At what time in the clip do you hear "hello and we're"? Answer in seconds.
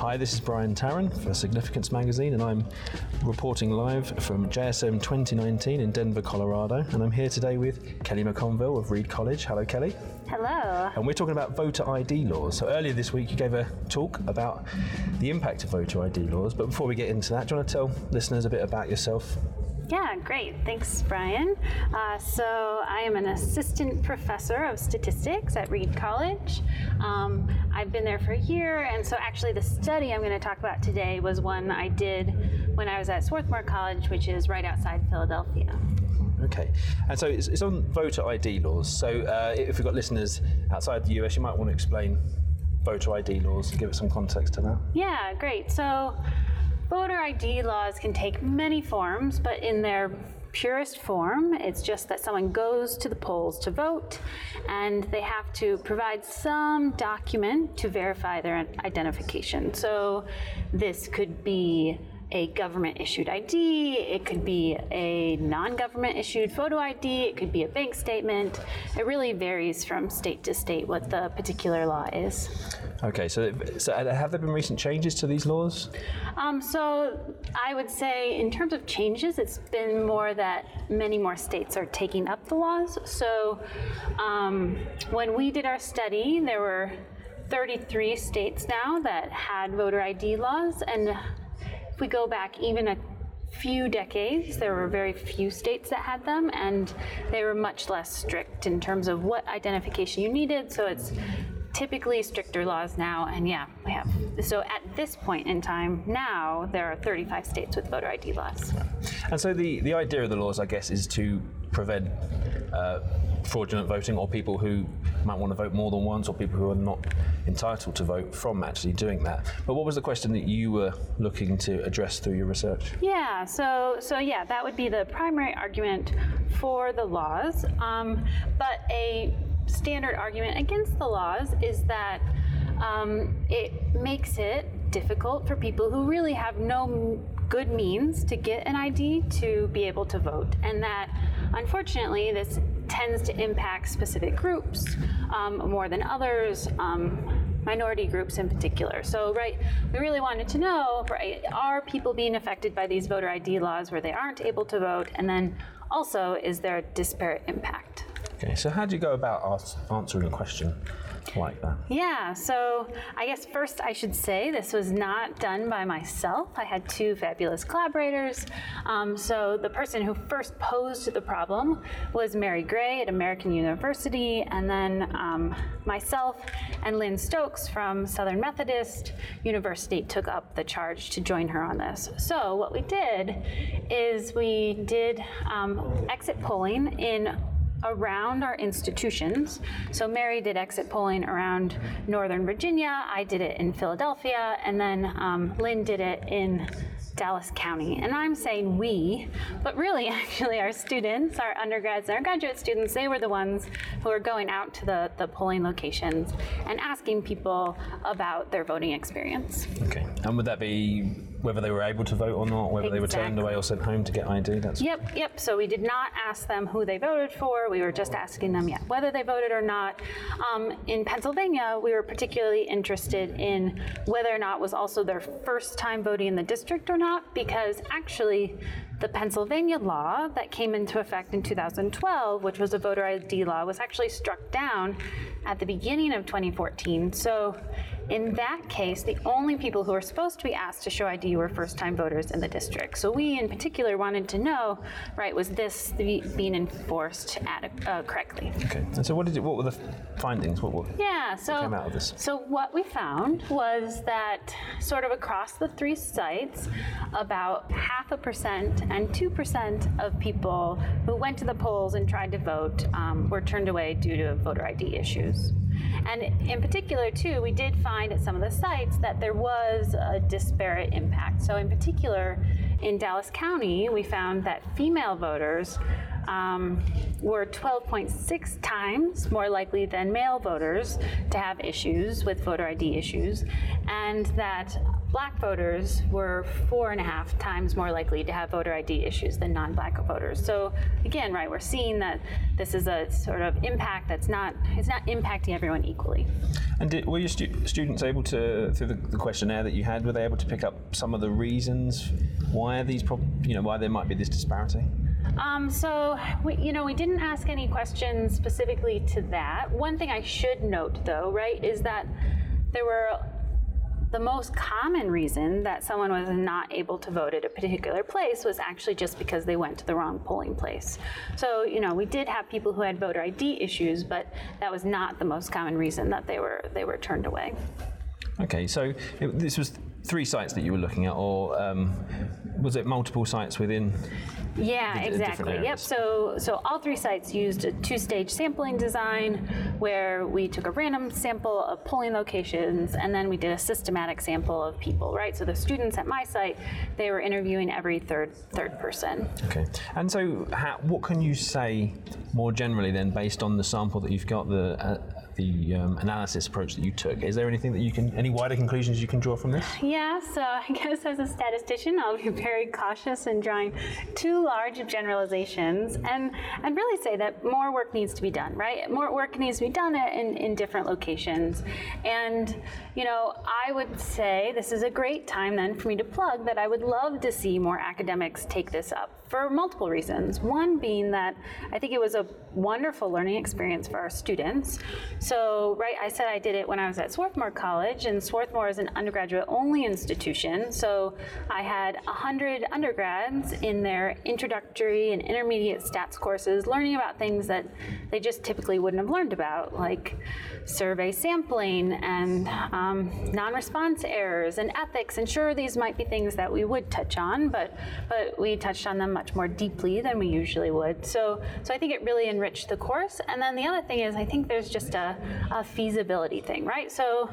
10.26-11.12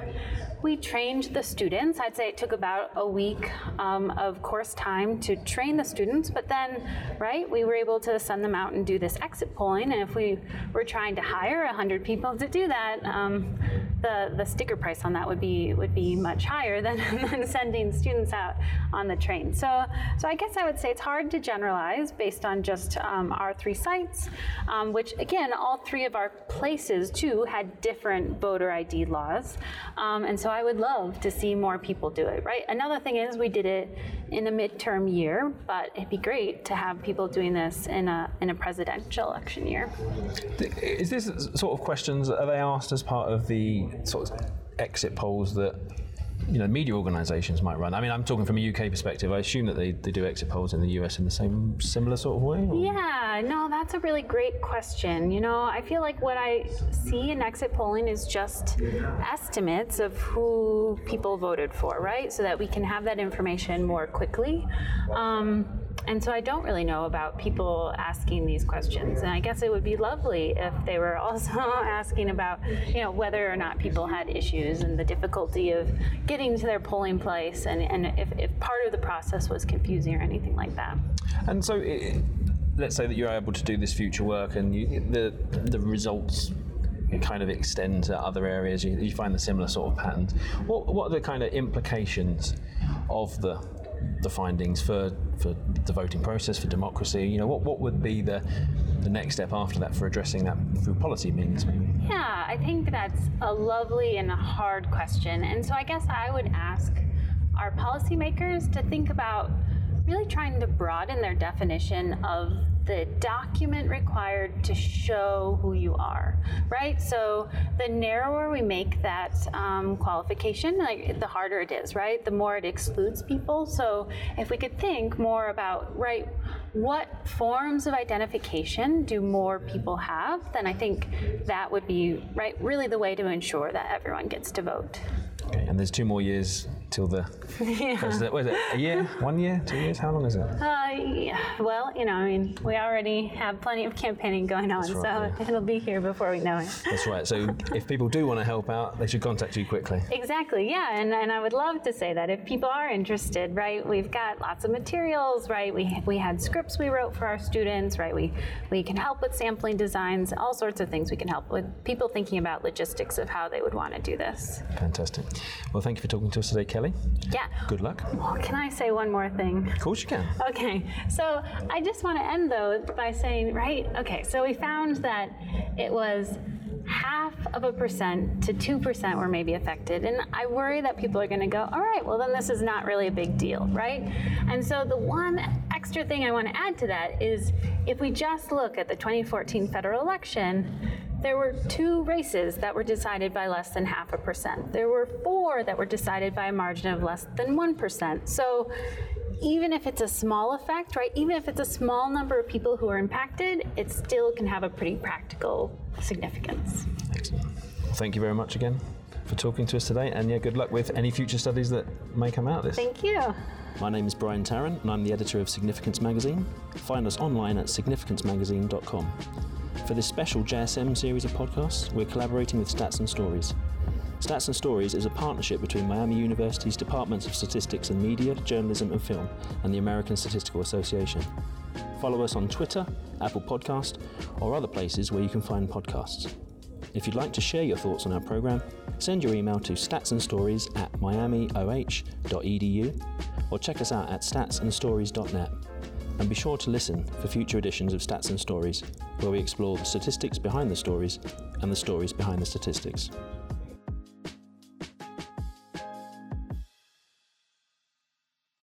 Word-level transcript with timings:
we 0.61 0.75
trained 0.75 1.25
the 1.25 1.43
students. 1.43 1.99
I'd 1.99 2.15
say 2.15 2.29
it 2.29 2.37
took 2.37 2.51
about 2.51 2.91
a 2.95 3.07
week 3.07 3.51
um, 3.79 4.11
of 4.11 4.41
course 4.41 4.73
time 4.73 5.19
to 5.21 5.35
train 5.43 5.77
the 5.77 5.83
students, 5.83 6.29
but 6.29 6.47
then, 6.47 6.81
right, 7.19 7.49
we 7.49 7.63
were 7.63 7.75
able 7.75 7.99
to 8.01 8.19
send 8.19 8.43
them 8.43 8.55
out 8.55 8.73
and 8.73 8.85
do 8.85 8.97
this 8.97 9.17
exit 9.21 9.53
polling. 9.55 9.93
And 9.93 10.01
if 10.01 10.15
we 10.15 10.39
were 10.73 10.83
trying 10.83 11.15
to 11.15 11.21
hire 11.21 11.65
100 11.65 12.03
people 12.03 12.35
to 12.37 12.47
do 12.47 12.67
that, 12.67 12.97
um, 13.03 13.57
the, 14.01 14.33
the 14.35 14.45
sticker 14.45 14.75
price 14.75 15.03
on 15.05 15.13
that 15.13 15.27
would 15.27 15.39
be 15.39 15.73
would 15.73 15.93
be 15.93 16.15
much 16.15 16.45
higher 16.45 16.81
than, 16.81 16.97
than 17.31 17.45
sending 17.45 17.91
students 17.91 18.33
out 18.33 18.55
on 18.93 19.07
the 19.07 19.15
train. 19.15 19.53
So, 19.53 19.85
so 20.17 20.27
I 20.27 20.35
guess 20.35 20.57
I 20.57 20.65
would 20.65 20.79
say 20.79 20.89
it's 20.89 21.01
hard 21.01 21.31
to 21.31 21.39
generalize 21.39 22.11
based 22.11 22.45
on 22.45 22.63
just 22.63 22.97
um, 22.97 23.33
our 23.33 23.53
three 23.53 23.73
sites, 23.73 24.29
um, 24.67 24.93
which 24.93 25.13
again, 25.19 25.51
all 25.53 25.77
three 25.77 26.05
of 26.05 26.15
our 26.15 26.29
places 26.47 27.09
too 27.09 27.43
had 27.43 27.79
different 27.81 28.39
voter 28.39 28.71
ID 28.71 29.05
laws, 29.05 29.57
um, 29.97 30.25
and 30.25 30.39
so 30.39 30.46
so 30.47 30.51
I 30.51 30.63
would 30.63 30.79
love 30.79 31.19
to 31.19 31.29
see 31.29 31.53
more 31.55 31.77
people 31.77 32.09
do 32.09 32.25
it, 32.25 32.45
right? 32.45 32.63
Another 32.69 33.01
thing 33.01 33.17
is 33.17 33.37
we 33.37 33.49
did 33.49 33.65
it 33.65 33.97
in 34.31 34.47
a 34.47 34.49
midterm 34.49 35.13
year, 35.13 35.51
but 35.67 35.89
it'd 35.93 36.09
be 36.09 36.15
great 36.15 36.63
to 36.63 36.73
have 36.73 37.03
people 37.03 37.27
doing 37.27 37.51
this 37.51 37.87
in 37.87 38.07
a 38.07 38.31
in 38.39 38.49
a 38.49 38.55
presidential 38.55 39.27
election 39.27 39.67
year. 39.67 39.91
Is 40.81 41.09
this 41.09 41.25
sort 41.55 41.77
of 41.77 41.81
questions 41.83 42.29
are 42.29 42.45
they 42.45 42.61
asked 42.75 42.93
as 42.93 43.03
part 43.03 43.29
of 43.29 43.45
the 43.47 43.89
sort 44.05 44.31
of 44.31 44.39
exit 44.79 45.15
polls 45.15 45.53
that 45.55 45.75
you 46.49 46.59
know 46.59 46.67
media 46.67 46.95
organisations 46.95 47.61
might 47.61 47.77
run? 47.77 47.93
I 47.93 48.01
mean, 48.01 48.11
I'm 48.11 48.23
talking 48.23 48.45
from 48.45 48.57
a 48.57 48.69
UK 48.69 48.89
perspective. 48.89 49.31
I 49.31 49.39
assume 49.39 49.65
that 49.67 49.75
they, 49.75 49.91
they 49.91 50.11
do 50.11 50.25
exit 50.25 50.49
polls 50.49 50.73
in 50.73 50.81
the 50.81 50.89
US 50.99 51.19
in 51.19 51.25
the 51.25 51.31
same 51.31 51.79
similar 51.79 52.17
sort 52.17 52.37
of 52.37 52.43
way. 52.43 52.59
Or? 52.59 52.75
Yeah, 52.75 53.41
no, 53.45 53.67
that's 53.69 53.93
a 53.93 53.99
really 53.99 54.21
great 54.21 54.61
question. 54.61 55.31
You 55.31 55.41
know, 55.41 55.63
I 55.63 55.81
feel 55.81 56.01
like 56.01 56.21
what 56.21 56.37
I 56.37 56.69
see 56.91 57.31
in 57.31 57.41
exit 57.41 57.73
polling 57.73 58.07
is 58.07 58.25
just 58.25 58.77
estimates 59.31 59.99
of 59.99 60.17
who 60.17 60.99
people 61.05 61.37
voted 61.37 61.73
for, 61.73 61.99
right? 61.99 62.31
So 62.31 62.43
that 62.43 62.57
we 62.57 62.67
can 62.67 62.83
have 62.83 63.03
that 63.05 63.19
information 63.19 63.83
more 63.83 64.07
quickly. 64.07 64.65
Um, 65.11 65.65
and 66.07 66.23
so 66.23 66.31
I 66.31 66.39
don't 66.39 66.63
really 66.63 66.85
know 66.85 67.03
about 67.03 67.37
people 67.37 67.93
asking 67.97 68.45
these 68.45 68.63
questions. 68.63 69.19
And 69.19 69.29
I 69.29 69.41
guess 69.41 69.61
it 69.61 69.69
would 69.69 69.83
be 69.83 69.97
lovely 69.97 70.53
if 70.55 70.73
they 70.85 70.99
were 70.99 71.17
also 71.27 71.59
asking 71.59 72.29
about, 72.29 72.59
you 72.87 73.01
know, 73.01 73.11
whether 73.11 73.51
or 73.51 73.57
not 73.57 73.77
people 73.77 74.07
had 74.07 74.29
issues 74.29 74.81
and 74.81 74.97
the 74.97 75.03
difficulty 75.03 75.71
of 75.71 75.91
getting 76.25 76.57
to 76.57 76.65
their 76.65 76.79
polling 76.79 77.19
place 77.19 77.65
and, 77.65 77.81
and 77.81 78.07
if, 78.17 78.29
if 78.39 78.59
part 78.59 78.85
of 78.85 78.91
the 78.93 78.97
process 78.97 79.49
was 79.49 79.65
confusing 79.65 80.15
or 80.15 80.21
anything 80.21 80.55
like 80.55 80.73
that. 80.75 80.97
And 81.47 81.63
so 81.63 81.75
it, 81.75 82.23
let's 82.77 82.95
say 82.95 83.05
that 83.05 83.15
you're 83.15 83.29
able 83.29 83.51
to 83.51 83.63
do 83.63 83.75
this 83.75 83.93
future 83.93 84.23
work 84.23 84.55
and 84.55 84.73
you, 84.73 85.01
the, 85.11 85.33
the 85.65 85.79
results 85.79 86.51
kind 87.21 87.41
of 87.41 87.49
extend 87.49 88.03
to 88.05 88.19
other 88.19 88.45
areas, 88.45 88.83
you, 88.83 88.97
you 88.97 89.11
find 89.11 89.33
the 89.33 89.39
similar 89.39 89.67
sort 89.67 89.91
of 89.91 89.97
patterns. 89.97 90.33
What, 90.65 90.93
what 90.93 91.05
are 91.07 91.15
the 91.15 91.21
kind 91.21 91.41
of 91.41 91.53
implications 91.53 92.55
of 93.09 93.39
the 93.41 93.61
the 94.21 94.29
findings 94.29 94.81
for, 94.81 95.11
for 95.37 95.55
the 95.85 95.93
voting 95.93 96.21
process, 96.21 96.57
for 96.57 96.67
democracy? 96.67 97.27
You 97.27 97.37
know, 97.37 97.47
what, 97.47 97.61
what 97.61 97.79
would 97.79 98.01
be 98.01 98.21
the, 98.21 98.41
the 99.01 99.09
next 99.09 99.35
step 99.35 99.53
after 99.53 99.79
that 99.79 99.95
for 99.95 100.07
addressing 100.07 100.43
that 100.45 100.57
through 100.83 100.95
policy 100.95 101.31
means? 101.31 101.65
Yeah, 102.07 102.45
I 102.47 102.57
think 102.57 102.91
that's 102.91 103.21
a 103.41 103.53
lovely 103.53 104.17
and 104.17 104.31
a 104.31 104.35
hard 104.35 104.89
question. 104.91 105.43
And 105.43 105.65
so 105.65 105.73
I 105.73 105.83
guess 105.83 106.05
I 106.09 106.31
would 106.31 106.51
ask 106.53 106.93
our 107.59 107.71
policymakers 107.71 108.71
to 108.73 108.83
think 108.83 109.09
about 109.09 109.51
really 110.05 110.25
trying 110.25 110.59
to 110.59 110.67
broaden 110.67 111.21
their 111.21 111.35
definition 111.35 112.13
of 112.23 112.53
the 112.87 113.05
document 113.19 113.89
required 113.89 114.63
to 114.63 114.73
show 114.73 115.59
who 115.61 115.73
you 115.73 115.93
are, 115.95 116.37
right? 116.69 117.01
So 117.01 117.49
the 117.77 117.87
narrower 117.87 118.49
we 118.49 118.61
make 118.61 119.01
that 119.01 119.35
um, 119.53 119.97
qualification, 119.97 120.77
like, 120.77 121.19
the 121.19 121.27
harder 121.27 121.59
it 121.59 121.71
is, 121.71 121.95
right? 121.95 122.23
The 122.23 122.31
more 122.31 122.55
it 122.57 122.65
excludes 122.65 123.21
people. 123.21 123.65
So 123.65 124.07
if 124.37 124.49
we 124.49 124.57
could 124.57 124.79
think 124.79 125.19
more 125.19 125.47
about, 125.49 125.97
right, 125.97 126.27
what 126.73 127.27
forms 127.27 127.87
of 127.87 127.93
identification 127.93 129.03
do 129.03 129.19
more 129.19 129.59
people 129.59 129.97
have, 129.97 130.51
then 130.53 130.65
I 130.65 130.73
think 130.73 131.07
that 131.45 131.69
would 131.69 131.87
be, 131.87 132.23
right, 132.35 132.55
really 132.61 132.87
the 132.87 132.99
way 132.99 133.15
to 133.15 133.27
ensure 133.27 133.71
that 133.71 133.91
everyone 133.91 134.27
gets 134.27 134.49
to 134.51 134.61
vote. 134.61 134.99
Okay, 135.47 135.65
and 135.67 135.77
there's 135.77 135.91
two 135.91 136.05
more 136.05 136.21
years 136.21 136.67
till 136.89 137.07
the 137.07 137.25
yeah. 137.61 137.97
president. 137.97 138.33
What 138.33 138.45
is 138.45 138.47
it? 138.47 138.57
A 138.73 138.77
year? 138.77 139.03
One 139.19 139.39
year? 139.39 139.61
Two 139.65 139.77
years? 139.77 139.97
How 139.97 140.11
long 140.11 140.25
is 140.25 140.35
it? 140.35 140.41
Uh, 140.41 140.89
yeah. 140.91 141.39
Well, 141.59 141.91
you 141.95 142.05
know, 142.05 142.13
I 142.13 142.25
mean, 142.25 142.57
we 142.63 142.75
already 142.75 143.27
have 143.27 143.59
plenty 143.61 143.85
of 143.85 143.95
campaigning 143.95 144.45
going 144.45 144.71
on, 144.71 144.81
right, 144.81 144.87
so 144.87 145.01
yeah. 145.03 145.31
it'll 145.41 145.61
be 145.61 145.79
here 145.79 146.01
before 146.01 146.31
we 146.31 146.39
know 146.39 146.57
it. 146.57 146.69
That's 146.85 147.07
right. 147.07 147.27
So 147.27 147.47
if 147.73 147.87
people 147.87 148.09
do 148.09 148.25
want 148.25 148.39
to 148.39 148.43
help 148.43 148.69
out, 148.69 148.99
they 148.99 149.07
should 149.07 149.21
contact 149.21 149.55
you 149.55 149.65
quickly. 149.65 150.01
Exactly. 150.11 150.69
Yeah, 150.69 150.97
and, 150.97 151.13
and 151.13 151.31
I 151.31 151.39
would 151.39 151.53
love 151.53 151.81
to 151.83 151.93
say 151.93 152.13
that 152.13 152.29
if 152.29 152.45
people 152.45 152.69
are 152.69 152.89
interested, 152.89 153.55
right? 153.55 153.85
We've 153.85 154.11
got 154.11 154.39
lots 154.39 154.65
of 154.65 154.71
materials, 154.71 155.49
right? 155.49 155.73
We 155.73 156.01
we 156.05 156.17
had 156.17 156.41
scripts 156.41 156.79
we 156.79 156.89
wrote 156.89 157.15
for 157.15 157.25
our 157.25 157.39
students, 157.39 157.99
right? 157.99 158.13
We 158.13 158.33
we 158.69 158.83
can 158.83 158.95
help 158.95 159.21
with 159.21 159.35
sampling 159.35 159.77
designs, 159.77 160.33
all 160.33 160.53
sorts 160.53 160.79
of 160.79 160.89
things 160.89 161.11
we 161.11 161.17
can 161.17 161.27
help 161.27 161.49
with 161.49 161.65
people 161.83 162.07
thinking 162.07 162.37
about 162.37 162.63
logistics 162.63 163.17
of 163.17 163.29
how 163.29 163.49
they 163.49 163.61
would 163.61 163.73
want 163.73 163.93
to 163.93 164.01
do 164.01 164.17
this. 164.17 164.61
Fantastic. 164.77 165.25
Well, 165.73 165.81
thank 165.81 165.97
you 165.97 166.01
for 166.01 166.07
talking 166.07 166.31
to 166.31 166.39
us 166.39 166.49
today, 166.49 166.65
Kate. 166.65 166.76
Kelly, 166.77 166.93
Yeah. 167.31 167.47
good 167.67 167.81
luck. 167.81 168.03
Oh, 168.21 168.37
can 168.39 168.53
I 168.53 168.69
say 168.69 168.91
one 168.91 169.09
more 169.11 169.29
thing? 169.29 169.67
Of 169.67 169.79
course 169.79 170.03
you 170.03 170.07
can. 170.09 170.23
Okay, 170.47 170.85
so 171.09 171.41
I 171.71 171.81
just 171.81 172.03
want 172.03 172.19
to 172.19 172.23
end 172.23 172.51
though 172.51 172.83
by 172.95 173.11
saying, 173.11 173.55
right? 173.55 173.87
Okay, 173.97 174.21
so 174.21 174.43
we 174.43 174.53
found 174.53 174.97
that 174.97 175.31
it 175.75 175.91
was 175.91 176.37
half 176.85 177.33
of 177.55 177.63
a 177.63 177.73
percent 177.73 178.43
to 178.43 178.53
2% 178.53 179.15
were 179.17 179.27
maybe 179.27 179.55
affected. 179.55 180.05
And 180.05 180.21
I 180.33 180.45
worry 180.45 180.79
that 180.81 180.97
people 180.97 181.19
are 181.19 181.25
going 181.27 181.41
to 181.41 181.47
go, 181.47 181.67
all 181.73 181.81
right, 181.81 182.05
well, 182.05 182.19
then 182.19 182.31
this 182.31 182.51
is 182.51 182.61
not 182.61 182.85
really 182.85 183.07
a 183.07 183.11
big 183.11 183.39
deal, 183.39 183.67
right? 183.71 184.03
And 184.47 184.63
so 184.63 184.85
the 184.87 184.95
one 184.95 185.39
extra 185.73 186.05
thing 186.05 186.25
I 186.25 186.31
want 186.31 186.47
to 186.47 186.55
add 186.55 186.77
to 186.77 186.87
that 186.87 187.19
is 187.19 187.53
if 187.87 187.99
we 187.99 188.11
just 188.11 188.51
look 188.51 188.77
at 188.77 188.87
the 188.87 188.95
2014 188.95 189.67
federal 189.67 189.99
election, 190.01 190.79
there 191.27 191.35
were 191.35 191.51
two 191.67 192.03
races 192.03 192.55
that 192.55 192.73
were 192.73 192.85
decided 192.85 193.33
by 193.33 193.47
less 193.47 193.71
than 193.71 193.85
half 193.85 194.13
a 194.13 194.17
percent. 194.17 194.71
There 194.71 194.87
were 194.87 195.05
four 195.25 195.61
that 195.61 195.77
were 195.77 195.85
decided 195.85 196.33
by 196.33 196.47
a 196.47 196.53
margin 196.53 196.93
of 196.93 197.03
less 197.03 197.27
than 197.35 197.57
1%. 197.57 198.29
So 198.29 198.71
even 199.41 199.73
if 199.73 199.87
it's 199.87 199.99
a 199.99 200.07
small 200.07 200.55
effect, 200.55 200.95
right, 200.95 201.11
even 201.15 201.35
if 201.35 201.49
it's 201.49 201.59
a 201.59 201.65
small 201.65 202.09
number 202.09 202.39
of 202.39 202.47
people 202.47 202.77
who 202.77 202.87
are 202.87 202.97
impacted, 202.97 203.67
it 203.75 203.91
still 203.91 204.31
can 204.31 204.47
have 204.47 204.63
a 204.63 204.69
pretty 204.69 204.95
practical 204.95 205.77
significance. 206.01 206.85
Excellent. 207.13 207.45
Thank 207.99 208.15
you 208.15 208.21
very 208.21 208.33
much 208.33 208.55
again 208.55 208.79
for 209.25 209.35
talking 209.35 209.65
to 209.65 209.75
us 209.75 209.85
today, 209.85 210.11
and 210.11 210.29
yeah, 210.29 210.37
good 210.37 210.55
luck 210.55 210.71
with 210.71 210.91
any 210.91 211.11
future 211.11 211.37
studies 211.37 211.69
that 211.71 211.85
may 212.15 212.31
come 212.31 212.47
out 212.47 212.59
of 212.59 212.63
this. 212.63 212.77
Thank 212.77 213.03
you. 213.03 213.21
My 213.81 213.89
name 213.89 214.07
is 214.07 214.15
Brian 214.15 214.45
Tarran, 214.45 214.81
and 214.81 214.89
I'm 214.89 215.03
the 215.03 215.11
editor 215.11 215.41
of 215.41 215.49
Significance 215.49 215.99
Magazine. 215.99 216.45
Find 216.75 217.05
us 217.05 217.19
online 217.19 217.57
at 217.57 217.65
significancemagazine.com. 217.65 219.56
For 219.87 219.93
this 219.93 220.05
special 220.05 220.43
JSM 220.43 220.95
series 220.97 221.23
of 221.23 221.31
podcasts, 221.31 221.93
we're 221.93 222.05
collaborating 222.05 222.59
with 222.59 222.67
Stats 222.67 222.99
and 222.99 223.09
Stories. 223.09 223.53
Stats 224.19 224.47
and 224.47 224.55
Stories 224.55 224.93
is 224.93 225.05
a 225.05 225.09
partnership 225.09 225.61
between 225.61 225.87
Miami 225.87 226.15
University's 226.15 226.75
Departments 226.75 227.25
of 227.25 227.33
Statistics 227.33 227.89
and 227.89 228.03
Media, 228.03 228.35
Journalism 228.35 228.91
and 228.91 229.01
Film 229.01 229.29
and 229.63 229.73
the 229.73 229.77
American 229.77 230.17
Statistical 230.17 230.59
Association. 230.59 231.23
Follow 232.01 232.21
us 232.21 232.35
on 232.35 232.49
Twitter, 232.49 232.85
Apple 233.21 233.39
Podcast, 233.39 233.99
or 234.41 234.55
other 234.55 234.67
places 234.67 235.13
where 235.13 235.23
you 235.23 235.29
can 235.29 235.41
find 235.41 235.69
podcasts. 235.69 236.33
If 236.93 237.07
you'd 237.07 237.15
like 237.15 237.31
to 237.31 237.39
share 237.39 237.63
your 237.63 237.77
thoughts 237.77 238.05
on 238.05 238.11
our 238.11 238.19
program, 238.19 238.61
send 238.99 239.23
your 239.23 239.33
email 239.33 239.61
to 239.61 239.71
statsandstories 239.71 240.67
at 240.77 240.91
miamioh.edu 240.99 243.01
or 243.51 243.57
check 243.57 243.79
us 243.79 243.93
out 243.93 244.09
at 244.09 244.21
statsandstories.net. 244.21 245.66
And 246.19 246.27
be 246.27 246.35
sure 246.35 246.57
to 246.57 246.69
listen 246.69 247.03
for 247.21 247.27
future 247.27 247.57
editions 247.57 247.93
of 247.93 248.01
Stats 248.01 248.29
and 248.29 248.39
Stories, 248.39 248.81
where 249.19 249.31
we 249.31 249.39
explore 249.39 249.77
the 249.77 249.83
statistics 249.83 250.39
behind 250.39 250.71
the 250.71 250.75
stories 250.75 251.19
and 251.61 251.71
the 251.71 251.75
stories 251.75 252.11
behind 252.11 252.41
the 252.41 252.45
statistics. 252.45 253.11